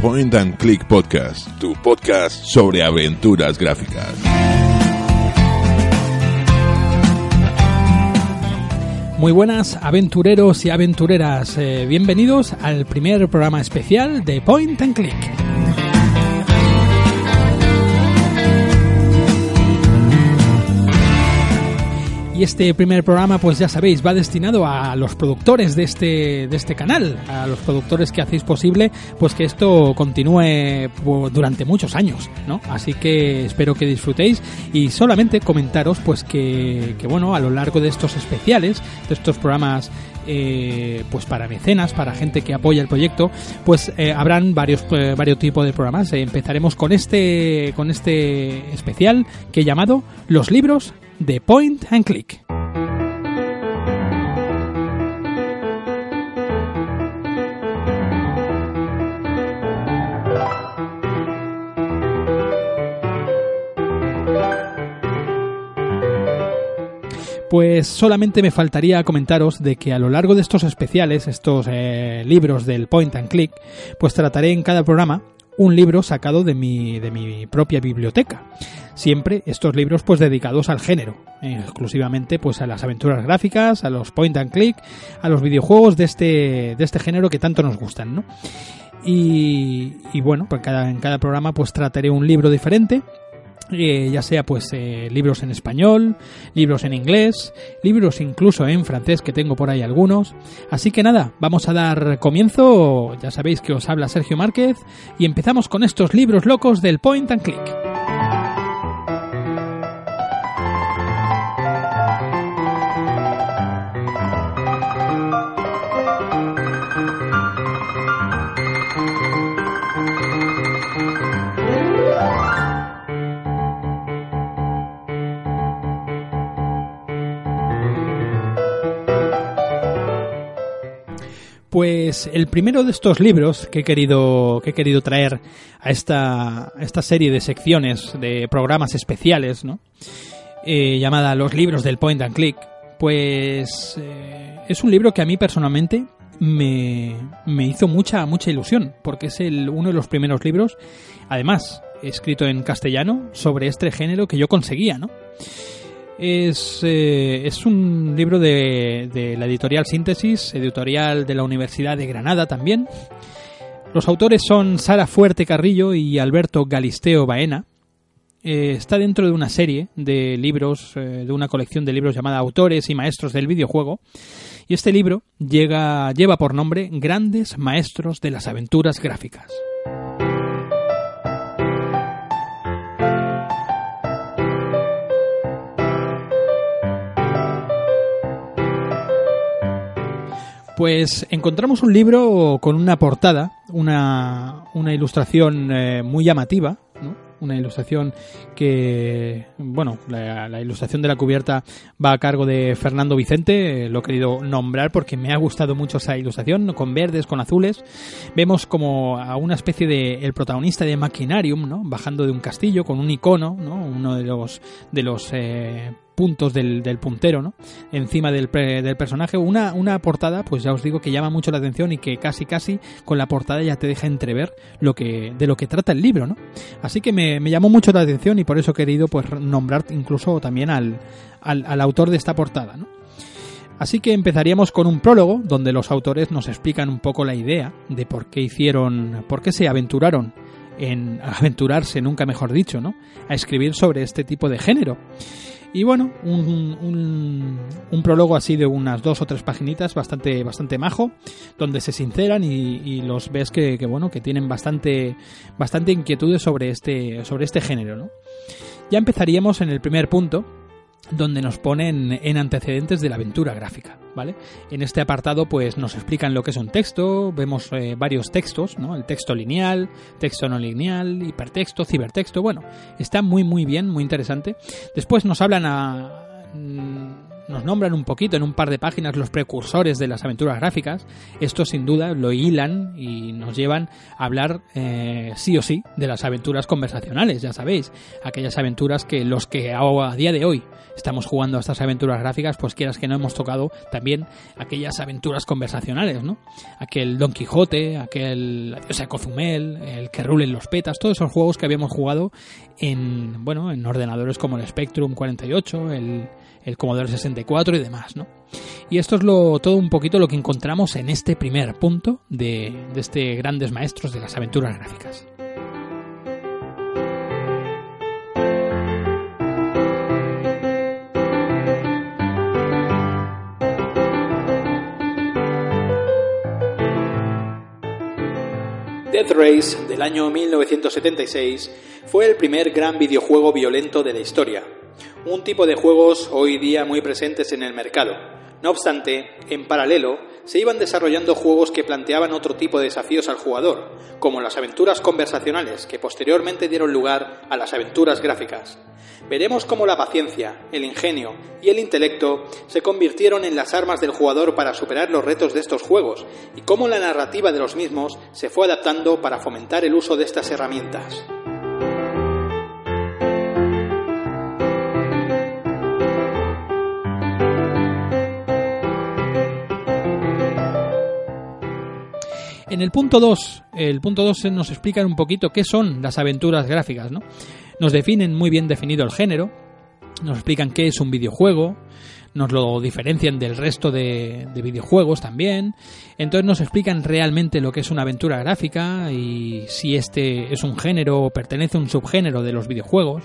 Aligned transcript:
Point 0.00 0.34
and 0.34 0.56
Click 0.56 0.88
Podcast, 0.88 1.46
tu 1.58 1.74
podcast 1.74 2.42
sobre 2.46 2.82
aventuras 2.82 3.58
gráficas. 3.58 4.14
Muy 9.18 9.32
buenas 9.32 9.76
aventureros 9.76 10.64
y 10.64 10.70
aventureras, 10.70 11.58
eh, 11.58 11.84
bienvenidos 11.86 12.54
al 12.62 12.86
primer 12.86 13.28
programa 13.28 13.60
especial 13.60 14.24
de 14.24 14.40
Point 14.40 14.80
and 14.80 14.94
Click. 14.94 15.89
Y 22.40 22.44
este 22.44 22.72
primer 22.72 23.04
programa, 23.04 23.36
pues 23.36 23.58
ya 23.58 23.68
sabéis, 23.68 24.02
va 24.02 24.14
destinado 24.14 24.66
a 24.66 24.96
los 24.96 25.14
productores 25.14 25.76
de 25.76 25.82
este, 25.82 26.48
de 26.48 26.56
este 26.56 26.74
canal, 26.74 27.18
a 27.28 27.46
los 27.46 27.58
productores 27.58 28.12
que 28.12 28.22
hacéis 28.22 28.44
posible, 28.44 28.90
pues 29.18 29.34
que 29.34 29.44
esto 29.44 29.92
continúe 29.94 30.88
pues, 31.04 31.34
durante 31.34 31.66
muchos 31.66 31.94
años, 31.94 32.30
¿no? 32.48 32.62
Así 32.70 32.94
que 32.94 33.44
espero 33.44 33.74
que 33.74 33.84
disfrutéis 33.84 34.42
y 34.72 34.88
solamente 34.88 35.40
comentaros, 35.40 35.98
pues 35.98 36.24
que, 36.24 36.96
bueno, 37.06 37.34
a 37.34 37.40
lo 37.40 37.50
largo 37.50 37.78
de 37.78 37.88
estos 37.88 38.16
especiales, 38.16 38.82
de 39.06 39.14
estos 39.16 39.36
programas 39.36 39.90
eh, 40.26 41.04
pues 41.10 41.26
para 41.26 41.46
mecenas, 41.46 41.92
para 41.92 42.14
gente 42.14 42.40
que 42.40 42.54
apoya 42.54 42.80
el 42.80 42.88
proyecto, 42.88 43.30
pues 43.66 43.92
eh, 43.98 44.14
habrán 44.14 44.54
varios, 44.54 44.86
eh, 44.92 45.14
varios 45.14 45.38
tipos 45.38 45.66
de 45.66 45.74
programas. 45.74 46.10
Empezaremos 46.14 46.74
con 46.74 46.92
este, 46.92 47.74
con 47.76 47.90
este 47.90 48.72
especial 48.72 49.26
que 49.52 49.60
he 49.60 49.64
llamado 49.64 50.02
Los 50.26 50.50
libros 50.50 50.94
de 51.20 51.40
Point 51.40 51.84
and 51.92 52.04
Click. 52.04 52.42
Pues 67.48 67.88
solamente 67.88 68.42
me 68.42 68.52
faltaría 68.52 69.02
comentaros 69.02 69.60
de 69.60 69.76
que 69.76 69.92
a 69.92 69.98
lo 69.98 70.08
largo 70.08 70.34
de 70.34 70.40
estos 70.40 70.62
especiales, 70.62 71.26
estos 71.26 71.66
eh, 71.68 72.22
libros 72.24 72.64
del 72.64 72.86
Point 72.86 73.16
and 73.16 73.28
Click, 73.28 73.52
pues 73.98 74.14
trataré 74.14 74.52
en 74.52 74.62
cada 74.62 74.84
programa 74.84 75.22
un 75.60 75.76
libro 75.76 76.02
sacado 76.02 76.42
de 76.42 76.54
mi, 76.54 77.00
de 77.00 77.10
mi 77.10 77.46
propia 77.46 77.80
biblioteca. 77.80 78.44
Siempre 78.94 79.42
estos 79.44 79.76
libros 79.76 80.02
pues 80.02 80.18
dedicados 80.18 80.70
al 80.70 80.80
género, 80.80 81.16
eh, 81.42 81.58
exclusivamente 81.60 82.38
pues 82.38 82.62
a 82.62 82.66
las 82.66 82.82
aventuras 82.82 83.22
gráficas, 83.22 83.84
a 83.84 83.90
los 83.90 84.10
point 84.10 84.38
and 84.38 84.50
click, 84.50 84.76
a 85.20 85.28
los 85.28 85.42
videojuegos 85.42 85.98
de 85.98 86.04
este, 86.04 86.76
de 86.78 86.84
este 86.84 86.98
género 86.98 87.28
que 87.28 87.38
tanto 87.38 87.62
nos 87.62 87.76
gustan, 87.76 88.14
¿no? 88.14 88.24
Y, 89.04 89.96
y 90.14 90.22
bueno, 90.22 90.46
pues 90.48 90.62
cada, 90.62 90.88
en 90.88 90.98
cada 90.98 91.18
programa 91.18 91.52
pues 91.52 91.74
trataré 91.74 92.08
un 92.08 92.26
libro 92.26 92.48
diferente 92.48 93.02
eh, 93.72 94.10
ya 94.10 94.22
sea 94.22 94.44
pues 94.44 94.68
eh, 94.72 95.08
libros 95.10 95.42
en 95.42 95.50
español, 95.50 96.16
libros 96.54 96.84
en 96.84 96.94
inglés, 96.94 97.52
libros 97.82 98.20
incluso 98.20 98.66
en 98.66 98.84
francés 98.84 99.22
que 99.22 99.32
tengo 99.32 99.56
por 99.56 99.70
ahí 99.70 99.82
algunos. 99.82 100.34
Así 100.70 100.90
que 100.90 101.02
nada, 101.02 101.32
vamos 101.40 101.68
a 101.68 101.72
dar 101.72 102.18
comienzo, 102.18 103.16
ya 103.20 103.30
sabéis 103.30 103.60
que 103.60 103.72
os 103.72 103.88
habla 103.88 104.08
Sergio 104.08 104.36
Márquez 104.36 104.76
y 105.18 105.24
empezamos 105.24 105.68
con 105.68 105.82
estos 105.82 106.14
libros 106.14 106.46
locos 106.46 106.80
del 106.82 106.98
Point 106.98 107.30
and 107.30 107.42
Click. 107.42 107.89
Pues 131.70 132.28
el 132.32 132.48
primero 132.48 132.82
de 132.82 132.90
estos 132.90 133.20
libros 133.20 133.68
que 133.70 133.80
he 133.80 133.84
querido, 133.84 134.60
que 134.62 134.70
he 134.70 134.74
querido 134.74 135.02
traer 135.02 135.40
a 135.80 135.90
esta, 135.90 136.72
esta 136.80 137.00
serie 137.00 137.30
de 137.30 137.40
secciones, 137.40 138.12
de 138.20 138.48
programas 138.50 138.96
especiales, 138.96 139.64
¿no? 139.64 139.78
Eh, 140.64 140.98
llamada 140.98 141.34
Los 141.36 141.54
libros 141.54 141.84
del 141.84 141.96
Point 141.96 142.22
and 142.22 142.34
Click, 142.34 142.56
pues 142.98 143.96
eh, 143.98 144.58
es 144.68 144.82
un 144.82 144.90
libro 144.90 145.14
que 145.14 145.22
a 145.22 145.24
mí 145.24 145.36
personalmente 145.36 146.04
me, 146.40 147.14
me 147.46 147.66
hizo 147.66 147.86
mucha, 147.86 148.26
mucha 148.26 148.50
ilusión, 148.50 148.92
porque 149.02 149.26
es 149.26 149.38
el, 149.38 149.68
uno 149.70 149.90
de 149.90 149.94
los 149.94 150.08
primeros 150.08 150.44
libros, 150.44 150.76
además, 151.28 151.82
escrito 152.02 152.46
en 152.46 152.62
castellano, 152.62 153.28
sobre 153.32 153.68
este 153.68 153.92
género 153.92 154.26
que 154.26 154.38
yo 154.38 154.48
conseguía, 154.48 154.98
¿no? 154.98 155.08
Es, 156.22 156.80
eh, 156.82 157.46
es 157.46 157.64
un 157.64 158.12
libro 158.14 158.38
de, 158.38 159.08
de, 159.10 159.38
la 159.38 159.46
editorial 159.46 159.86
Síntesis, 159.86 160.54
editorial 160.54 161.24
de 161.24 161.34
la 161.34 161.44
Universidad 161.44 161.96
de 161.96 162.06
Granada 162.06 162.44
también. 162.46 162.86
Los 163.94 164.06
autores 164.06 164.42
son 164.46 164.78
Sara 164.78 165.06
Fuerte 165.06 165.46
Carrillo 165.46 165.94
y 165.94 166.18
Alberto 166.18 166.66
Galisteo 166.66 167.24
Baena. 167.24 167.64
Eh, 168.42 168.72
está 168.72 168.98
dentro 168.98 169.26
de 169.26 169.32
una 169.32 169.48
serie 169.48 169.88
de 169.96 170.36
libros, 170.36 170.92
eh, 170.96 171.24
de 171.26 171.32
una 171.32 171.48
colección 171.48 171.84
de 171.84 171.92
libros 171.92 172.14
llamada 172.14 172.38
Autores 172.38 172.88
y 172.90 172.94
Maestros 172.94 173.32
del 173.32 173.46
Videojuego. 173.46 174.00
Y 174.68 174.74
este 174.74 174.92
libro 174.92 175.22
llega, 175.38 176.12
lleva 176.12 176.36
por 176.36 176.54
nombre 176.54 176.88
Grandes 176.92 177.58
Maestros 177.58 178.20
de 178.20 178.30
las 178.30 178.46
Aventuras 178.46 179.00
Gráficas. 179.00 179.50
Pues 190.80 191.26
encontramos 191.28 191.82
un 191.82 191.92
libro 191.92 192.56
con 192.58 192.74
una 192.74 192.98
portada, 192.98 193.52
una, 193.68 194.64
una 194.72 194.94
ilustración 194.94 195.70
eh, 195.70 196.02
muy 196.02 196.24
llamativa, 196.24 196.78
¿no? 197.02 197.14
una 197.40 197.54
ilustración 197.54 198.14
que, 198.56 199.46
bueno, 199.58 199.98
la, 200.08 200.58
ilustración 200.58 201.02
de 201.02 201.08
la 201.08 201.16
cubierta 201.16 201.64
va 202.02 202.12
a 202.12 202.18
cargo 202.18 202.46
de 202.46 202.74
Fernando 202.76 203.14
Vicente, 203.14 203.90
lo 203.90 203.98
he 203.98 204.02
querido 204.02 204.40
nombrar 204.42 204.90
porque 204.90 205.18
me 205.18 205.34
ha 205.34 205.36
gustado 205.36 205.74
mucho 205.74 205.98
esa 205.98 206.16
ilustración, 206.16 206.72
con 206.72 206.94
verdes, 206.94 207.26
con 207.26 207.40
azules. 207.40 207.84
Vemos 208.34 208.64
como 208.64 209.18
a 209.18 209.36
una 209.36 209.56
especie 209.56 209.86
de 209.86 210.24
el 210.24 210.32
protagonista 210.32 210.86
de 210.86 210.96
Machinarium, 210.96 211.68
¿no? 211.68 211.82
Bajando 211.84 212.24
de 212.24 212.32
un 212.32 212.40
castillo 212.40 212.84
con 212.84 212.98
un 212.98 213.10
icono, 213.10 213.54
¿no? 213.58 213.74
Uno 213.74 214.14
de 214.16 214.24
los 214.24 214.62
de 214.92 215.02
los 215.02 215.30
eh, 215.34 215.92
puntos 216.20 216.52
del, 216.52 216.98
puntero, 217.00 217.40
¿no? 217.40 217.54
Encima 217.92 218.30
del, 218.30 218.50
del, 218.52 218.96
personaje. 218.98 219.38
Una, 219.38 219.72
una 219.72 219.98
portada, 220.00 220.44
pues 220.44 220.62
ya 220.62 220.70
os 220.74 220.82
digo 220.82 221.00
que 221.00 221.10
llama 221.10 221.30
mucho 221.30 221.50
la 221.50 221.56
atención 221.56 221.92
y 221.92 221.96
que 221.96 222.18
casi 222.18 222.44
casi 222.44 222.78
con 223.06 223.16
la 223.16 223.24
portada 223.24 223.62
ya 223.62 223.76
te 223.76 223.86
deja 223.86 224.06
entrever 224.06 224.52
lo 224.80 224.94
que, 224.94 225.32
de 225.38 225.46
lo 225.46 225.56
que 225.56 225.66
trata 225.66 225.92
el 225.92 226.02
libro, 226.02 226.26
¿no? 226.26 226.36
Así 226.82 227.00
que 227.00 227.10
me, 227.10 227.40
me 227.40 227.48
llamó 227.48 227.70
mucho 227.70 227.90
la 227.90 228.02
atención 228.02 228.38
y 228.38 228.44
por 228.44 228.58
eso 228.58 228.72
he 228.72 228.74
querido 228.74 229.08
pues 229.08 229.32
nombrar 229.32 229.86
incluso 229.88 230.40
también 230.40 230.68
al, 230.68 231.00
al, 231.40 231.64
al 231.66 231.80
autor 231.80 232.10
de 232.10 232.18
esta 232.18 232.34
portada, 232.34 232.76
¿no? 232.76 232.86
Así 233.78 234.00
que 234.00 234.12
empezaríamos 234.12 234.72
con 234.72 234.86
un 234.86 235.00
prólogo 235.00 235.40
donde 235.42 235.72
los 235.72 235.90
autores 235.90 236.30
nos 236.30 236.48
explican 236.48 236.90
un 236.90 236.98
poco 236.98 237.24
la 237.24 237.34
idea 237.34 237.72
de 237.88 238.04
por 238.04 238.26
qué 238.26 238.42
hicieron, 238.42 239.24
por 239.26 239.40
qué 239.40 239.52
se 239.52 239.68
aventuraron 239.68 240.34
en 240.78 241.20
aventurarse, 241.22 242.00
nunca 242.00 242.26
mejor 242.26 242.52
dicho, 242.52 242.82
¿no? 242.82 242.94
A 243.26 243.34
escribir 243.34 243.74
sobre 243.74 244.02
este 244.02 244.24
tipo 244.24 244.50
de 244.50 244.58
género. 244.58 244.98
Y 245.72 245.84
bueno, 245.84 246.10
un, 246.24 247.58
un, 247.92 248.02
prólogo 248.02 248.34
así 248.34 248.56
de 248.56 248.66
unas 248.66 249.02
dos 249.02 249.22
o 249.22 249.26
tres 249.26 249.44
paginitas 249.44 249.94
bastante, 249.94 250.42
bastante 250.42 250.78
majo, 250.78 251.12
donde 251.58 251.80
se 251.80 251.92
sinceran 251.92 252.42
y, 252.42 252.78
y 252.78 253.02
los 253.02 253.30
ves 253.30 253.52
que, 253.52 253.78
que, 253.78 253.86
bueno, 253.86 254.10
que 254.10 254.20
tienen 254.20 254.48
bastante, 254.48 255.16
bastante 255.58 255.92
inquietudes 255.92 256.42
sobre 256.42 256.70
este, 256.70 257.24
sobre 257.24 257.44
este 257.44 257.60
género, 257.60 257.96
¿no? 257.96 258.10
Ya 258.90 258.98
empezaríamos 258.98 259.60
en 259.60 259.70
el 259.70 259.80
primer 259.80 260.08
punto, 260.08 260.44
donde 261.10 261.42
nos 261.42 261.58
ponen 261.58 262.18
en 262.22 262.36
antecedentes 262.36 263.00
de 263.00 263.08
la 263.08 263.16
aventura 263.16 263.54
gráfica, 263.54 263.98
¿vale? 264.14 264.34
En 264.70 264.82
este 264.82 265.00
apartado 265.00 265.46
pues 265.46 265.76
nos 265.76 265.94
explican 265.94 266.34
lo 266.34 266.42
que 266.42 266.50
es 266.50 266.56
un 266.56 266.68
texto, 266.68 267.32
vemos 267.32 267.72
eh, 267.72 267.94
varios 267.96 268.30
textos, 268.30 268.78
¿no? 268.78 268.94
El 268.94 269.04
texto 269.04 269.34
lineal, 269.34 269.88
texto 270.18 270.48
no 270.48 270.58
lineal, 270.58 271.22
hipertexto, 271.22 271.84
cibertexto, 271.84 272.42
bueno, 272.42 272.62
está 272.98 273.22
muy 273.22 273.44
muy 273.44 273.64
bien, 273.64 273.88
muy 273.88 274.02
interesante. 274.02 274.56
Después 274.94 275.24
nos 275.24 275.40
hablan 275.40 275.66
a 275.66 276.26
nos 277.50 277.64
nombran 277.64 277.92
un 277.92 278.04
poquito 278.04 278.36
en 278.36 278.42
un 278.42 278.54
par 278.54 278.70
de 278.70 278.78
páginas 278.78 279.16
los 279.16 279.30
precursores 279.30 279.98
de 279.98 280.08
las 280.08 280.24
aventuras 280.24 280.58
gráficas, 280.58 281.06
esto 281.40 281.64
sin 281.64 281.84
duda 281.84 282.14
lo 282.14 282.32
hilan 282.32 282.94
y 282.96 283.32
nos 283.32 283.56
llevan 283.56 283.88
a 284.16 284.24
hablar 284.24 284.62
eh, 284.74 285.32
sí 285.36 285.58
o 285.58 285.62
sí 285.62 285.82
de 285.96 286.06
las 286.06 286.24
aventuras 286.24 286.66
conversacionales, 286.66 287.42
ya 287.42 287.52
sabéis, 287.52 287.92
aquellas 288.24 288.56
aventuras 288.58 289.04
que 289.04 289.24
los 289.24 289.46
que 289.46 289.74
a 289.74 290.14
día 290.16 290.32
de 290.32 290.44
hoy 290.44 290.62
estamos 290.96 291.26
jugando 291.26 291.56
a 291.56 291.60
estas 291.60 291.80
aventuras 291.80 292.20
gráficas, 292.20 292.56
pues 292.56 292.74
quieras 292.74 292.98
que 292.98 293.08
no 293.08 293.14
hemos 293.14 293.34
tocado 293.34 293.70
también 293.90 294.26
aquellas 294.56 295.00
aventuras 295.00 295.46
conversacionales, 295.46 296.22
¿no? 296.22 296.38
Aquel 296.78 297.18
Don 297.18 297.32
Quijote, 297.32 297.96
aquel 297.98 298.76
o 298.88 298.92
sea, 298.92 299.08
Cozumel, 299.08 299.76
el 299.82 300.10
que 300.10 300.22
rulen 300.22 300.52
los 300.52 300.66
petas, 300.68 300.98
todos 300.98 301.16
esos 301.16 301.32
juegos 301.32 301.56
que 301.56 301.66
habíamos 301.66 301.90
jugado 301.90 302.32
en, 302.78 303.44
bueno, 303.44 303.72
en 303.72 303.84
ordenadores 303.86 304.38
como 304.38 304.58
el 304.58 304.66
Spectrum 304.66 305.14
48, 305.14 305.92
el, 305.92 306.28
el 306.64 306.76
Commodore 306.76 307.08
64 307.08 307.39
y 307.40 307.78
demás, 307.78 308.16
¿no? 308.16 308.26
Y 308.88 308.98
esto 308.98 309.16
es 309.16 309.22
lo, 309.22 309.58
todo 309.60 309.76
un 309.76 309.88
poquito 309.88 310.18
lo 310.18 310.26
que 310.26 310.36
encontramos 310.36 310.96
en 310.96 311.08
este 311.08 311.36
primer 311.36 311.74
punto 311.74 312.20
de, 312.28 312.86
de 312.92 313.00
este 313.00 313.36
grandes 313.36 313.70
maestros 313.70 314.12
de 314.12 314.20
las 314.20 314.36
aventuras 314.36 314.76
gráficas. 314.76 315.26
Death 329.12 329.32
Race 329.32 329.76
del 329.86 330.02
año 330.02 330.30
1976 330.30 331.70
fue 332.06 332.26
el 332.26 332.36
primer 332.36 332.70
gran 332.70 332.98
videojuego 332.98 333.52
violento 333.52 334.02
de 334.02 334.14
la 334.14 334.20
historia, 334.20 334.64
un 335.26 335.44
tipo 335.44 335.66
de 335.66 335.74
juegos 335.74 336.28
hoy 336.32 336.58
día 336.58 336.84
muy 336.84 337.02
presentes 337.02 337.52
en 337.52 337.62
el 337.62 337.74
mercado. 337.74 338.12
No 338.62 338.70
obstante, 338.70 339.30
en 339.48 339.66
paralelo, 339.66 340.18
se 340.44 340.58
iban 340.58 340.78
desarrollando 340.78 341.34
juegos 341.34 341.70
que 341.70 341.84
planteaban 341.84 342.32
otro 342.32 342.56
tipo 342.56 342.78
de 342.78 342.84
desafíos 342.84 343.28
al 343.28 343.36
jugador, 343.36 343.96
como 344.18 344.40
las 344.40 344.56
aventuras 344.56 345.00
conversacionales, 345.00 345.86
que 345.86 345.98
posteriormente 345.98 346.68
dieron 346.68 346.92
lugar 346.92 347.42
a 347.48 347.56
las 347.56 347.72
aventuras 347.72 348.20
gráficas. 348.20 348.78
Veremos 349.28 349.64
cómo 349.64 349.86
la 349.86 349.96
paciencia, 349.96 350.66
el 350.72 350.84
ingenio 350.84 351.34
y 351.62 351.68
el 351.68 351.78
intelecto 351.78 352.44
se 352.66 352.82
convirtieron 352.82 353.44
en 353.44 353.56
las 353.56 353.74
armas 353.74 354.00
del 354.00 354.10
jugador 354.10 354.54
para 354.54 354.74
superar 354.74 355.10
los 355.10 355.24
retos 355.24 355.54
de 355.54 355.60
estos 355.60 355.82
juegos, 355.82 356.26
y 356.56 356.62
cómo 356.62 356.88
la 356.88 356.98
narrativa 356.98 357.52
de 357.52 357.58
los 357.58 357.76
mismos 357.76 358.18
se 358.32 358.50
fue 358.50 358.66
adaptando 358.66 359.20
para 359.22 359.38
fomentar 359.38 359.84
el 359.84 359.94
uso 359.94 360.16
de 360.16 360.24
estas 360.24 360.50
herramientas. 360.50 361.24
En 372.70 372.82
el 372.82 372.92
punto 372.92 373.18
2, 373.18 373.64
el 373.74 374.00
punto 374.00 374.22
2 374.22 374.44
nos 374.52 374.70
explica 374.70 375.04
un 375.04 375.16
poquito 375.16 375.50
qué 375.50 375.64
son 375.64 376.00
las 376.00 376.18
aventuras 376.18 376.68
gráficas, 376.68 377.10
¿no? 377.10 377.18
Nos 377.80 377.92
definen 377.92 378.32
muy 378.32 378.48
bien 378.48 378.68
definido 378.68 379.02
el 379.02 379.10
género, 379.10 379.50
nos 380.22 380.36
explican 380.36 380.70
qué 380.70 380.86
es 380.86 381.00
un 381.00 381.10
videojuego, 381.10 381.76
nos 382.34 382.52
lo 382.52 382.80
diferencian 382.80 383.40
del 383.40 383.56
resto 383.56 383.90
de, 383.90 384.46
de, 384.54 384.62
videojuegos 384.62 385.20
también. 385.20 385.74
Entonces 386.16 386.46
nos 386.46 386.60
explican 386.60 387.02
realmente 387.02 387.60
lo 387.60 387.72
que 387.72 387.80
es 387.80 387.90
una 387.90 388.02
aventura 388.02 388.38
gráfica 388.38 389.10
y 389.10 389.64
si 389.66 389.96
este 389.96 390.52
es 390.52 390.62
un 390.62 390.78
género 390.78 391.22
o 391.22 391.30
pertenece 391.30 391.76
a 391.76 391.80
un 391.80 391.88
subgénero 391.88 392.40
de 392.44 392.52
los 392.52 392.68
videojuegos. 392.68 393.24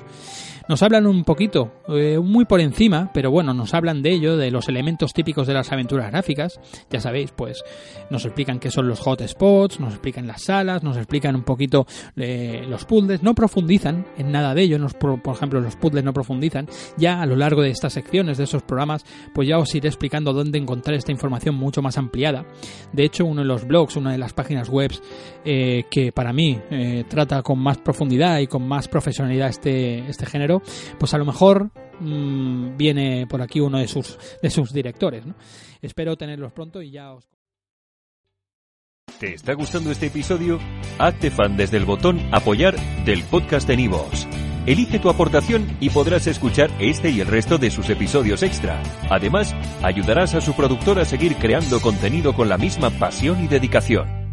Nos 0.68 0.82
hablan 0.82 1.06
un 1.06 1.24
poquito, 1.24 1.72
eh, 1.90 2.18
muy 2.18 2.46
por 2.46 2.60
encima, 2.60 3.12
pero 3.14 3.30
bueno, 3.30 3.54
nos 3.54 3.76
hablan 3.76 4.02
de 4.02 4.12
ello, 4.12 4.36
de 4.36 4.50
los 4.50 4.68
elementos 4.68 5.14
típicos 5.14 5.46
de 5.46 5.54
las 5.54 5.72
aventuras 5.72 6.10
gráficas. 6.10 6.60
Ya 6.90 7.00
sabéis, 7.00 7.32
pues 7.32 7.64
nos 8.10 8.26
explican 8.26 8.60
qué 8.60 8.72
son 8.72 8.88
los 8.88 9.00
hotspots, 9.06 9.80
nos 9.80 9.94
explican 9.94 10.26
las 10.26 10.42
salas, 10.44 10.82
nos 10.82 10.98
explican 10.98 11.36
un 11.36 11.44
poquito 11.44 11.86
eh, 12.16 12.66
los 12.68 12.86
puzzles, 12.86 13.22
no 13.22 13.36
profundizan 13.36 14.08
en 14.18 14.32
nada 14.32 14.56
de 14.56 14.64
ello, 14.64 14.80
nos, 14.80 14.96
por, 14.96 15.20
ejemplo, 15.28 15.62
los 15.62 15.76
puzzles 15.76 16.04
no 16.04 16.14
profundizan. 16.14 16.68
Ya 16.98 17.22
a 17.22 17.28
lo 17.28 17.36
largo 17.36 17.62
de 17.62 17.70
estas 17.70 17.94
secciones, 17.94 18.40
de 18.40 18.46
esos 18.46 18.64
programas, 18.64 19.06
pues 19.36 19.48
ya 19.48 19.60
os 19.60 19.74
iré 19.76 19.88
explicando 19.88 20.34
dónde 20.34 20.58
encontrar 20.58 20.96
esta 20.96 21.12
información 21.12 21.54
mucho 21.54 21.84
más 21.84 22.00
ampliada. 22.00 22.44
De 22.92 23.04
hecho, 23.04 23.24
uno 23.26 23.42
de 23.42 23.48
los 23.48 23.68
blogs, 23.68 23.98
una 23.98 24.14
de 24.14 24.18
las 24.18 24.34
páginas 24.34 24.70
web 24.70 24.92
eh, 25.46 25.84
que 25.92 26.12
para 26.12 26.34
mí 26.34 26.60
trata 27.08 27.44
con 27.44 27.60
más 27.60 27.78
profundidad 27.78 28.40
y 28.40 28.48
con 28.48 28.68
más 28.68 28.88
profesionalidad 28.88 29.50
este, 29.50 30.00
este 30.10 30.26
pues 31.00 31.14
a 31.14 31.18
lo 31.18 31.26
mejor 31.26 31.72
mmm, 32.00 32.78
viene 32.78 33.28
por 33.28 33.42
aquí 33.42 33.60
uno 33.60 33.78
de 33.80 33.88
sus, 33.88 34.18
de 34.42 34.50
sus 34.50 34.74
directores. 34.74 35.24
Espero 35.82 36.16
tenerlos 36.16 36.52
pronto 36.52 36.82
y 36.82 36.92
ya 36.92 37.14
os... 37.14 37.28
¿Te 39.20 39.34
está 39.34 39.54
gustando 39.54 39.92
este 39.92 40.08
episodio? 40.08 40.60
Hazte 41.00 41.32
fan 41.32 41.56
desde 41.56 41.78
el 41.78 41.86
botón 41.86 42.20
apoyar 42.34 42.76
del 43.06 43.24
podcast 43.24 43.68
de 43.68 43.78
Nivos. 43.78 44.28
Elige 44.66 45.00
tu 45.00 45.10
aportación 45.10 45.78
y 45.80 45.92
podrás 45.92 46.28
escuchar 46.28 46.72
este 46.80 47.12
y 47.12 47.22
el 47.22 47.28
resto 47.28 47.58
de 47.58 47.70
sus 47.70 47.90
episodios 47.90 48.42
extra. 48.42 48.82
Además, 49.10 49.56
ayudarás 49.84 50.34
a 50.34 50.42
su 50.42 50.54
productor 50.54 51.00
a 51.00 51.06
seguir 51.06 51.36
creando 51.36 51.80
contenido 51.80 52.34
con 52.34 52.50
la 52.50 52.58
misma 52.58 52.90
pasión 52.90 53.44
y 53.44 53.48
dedicación. 53.48 54.25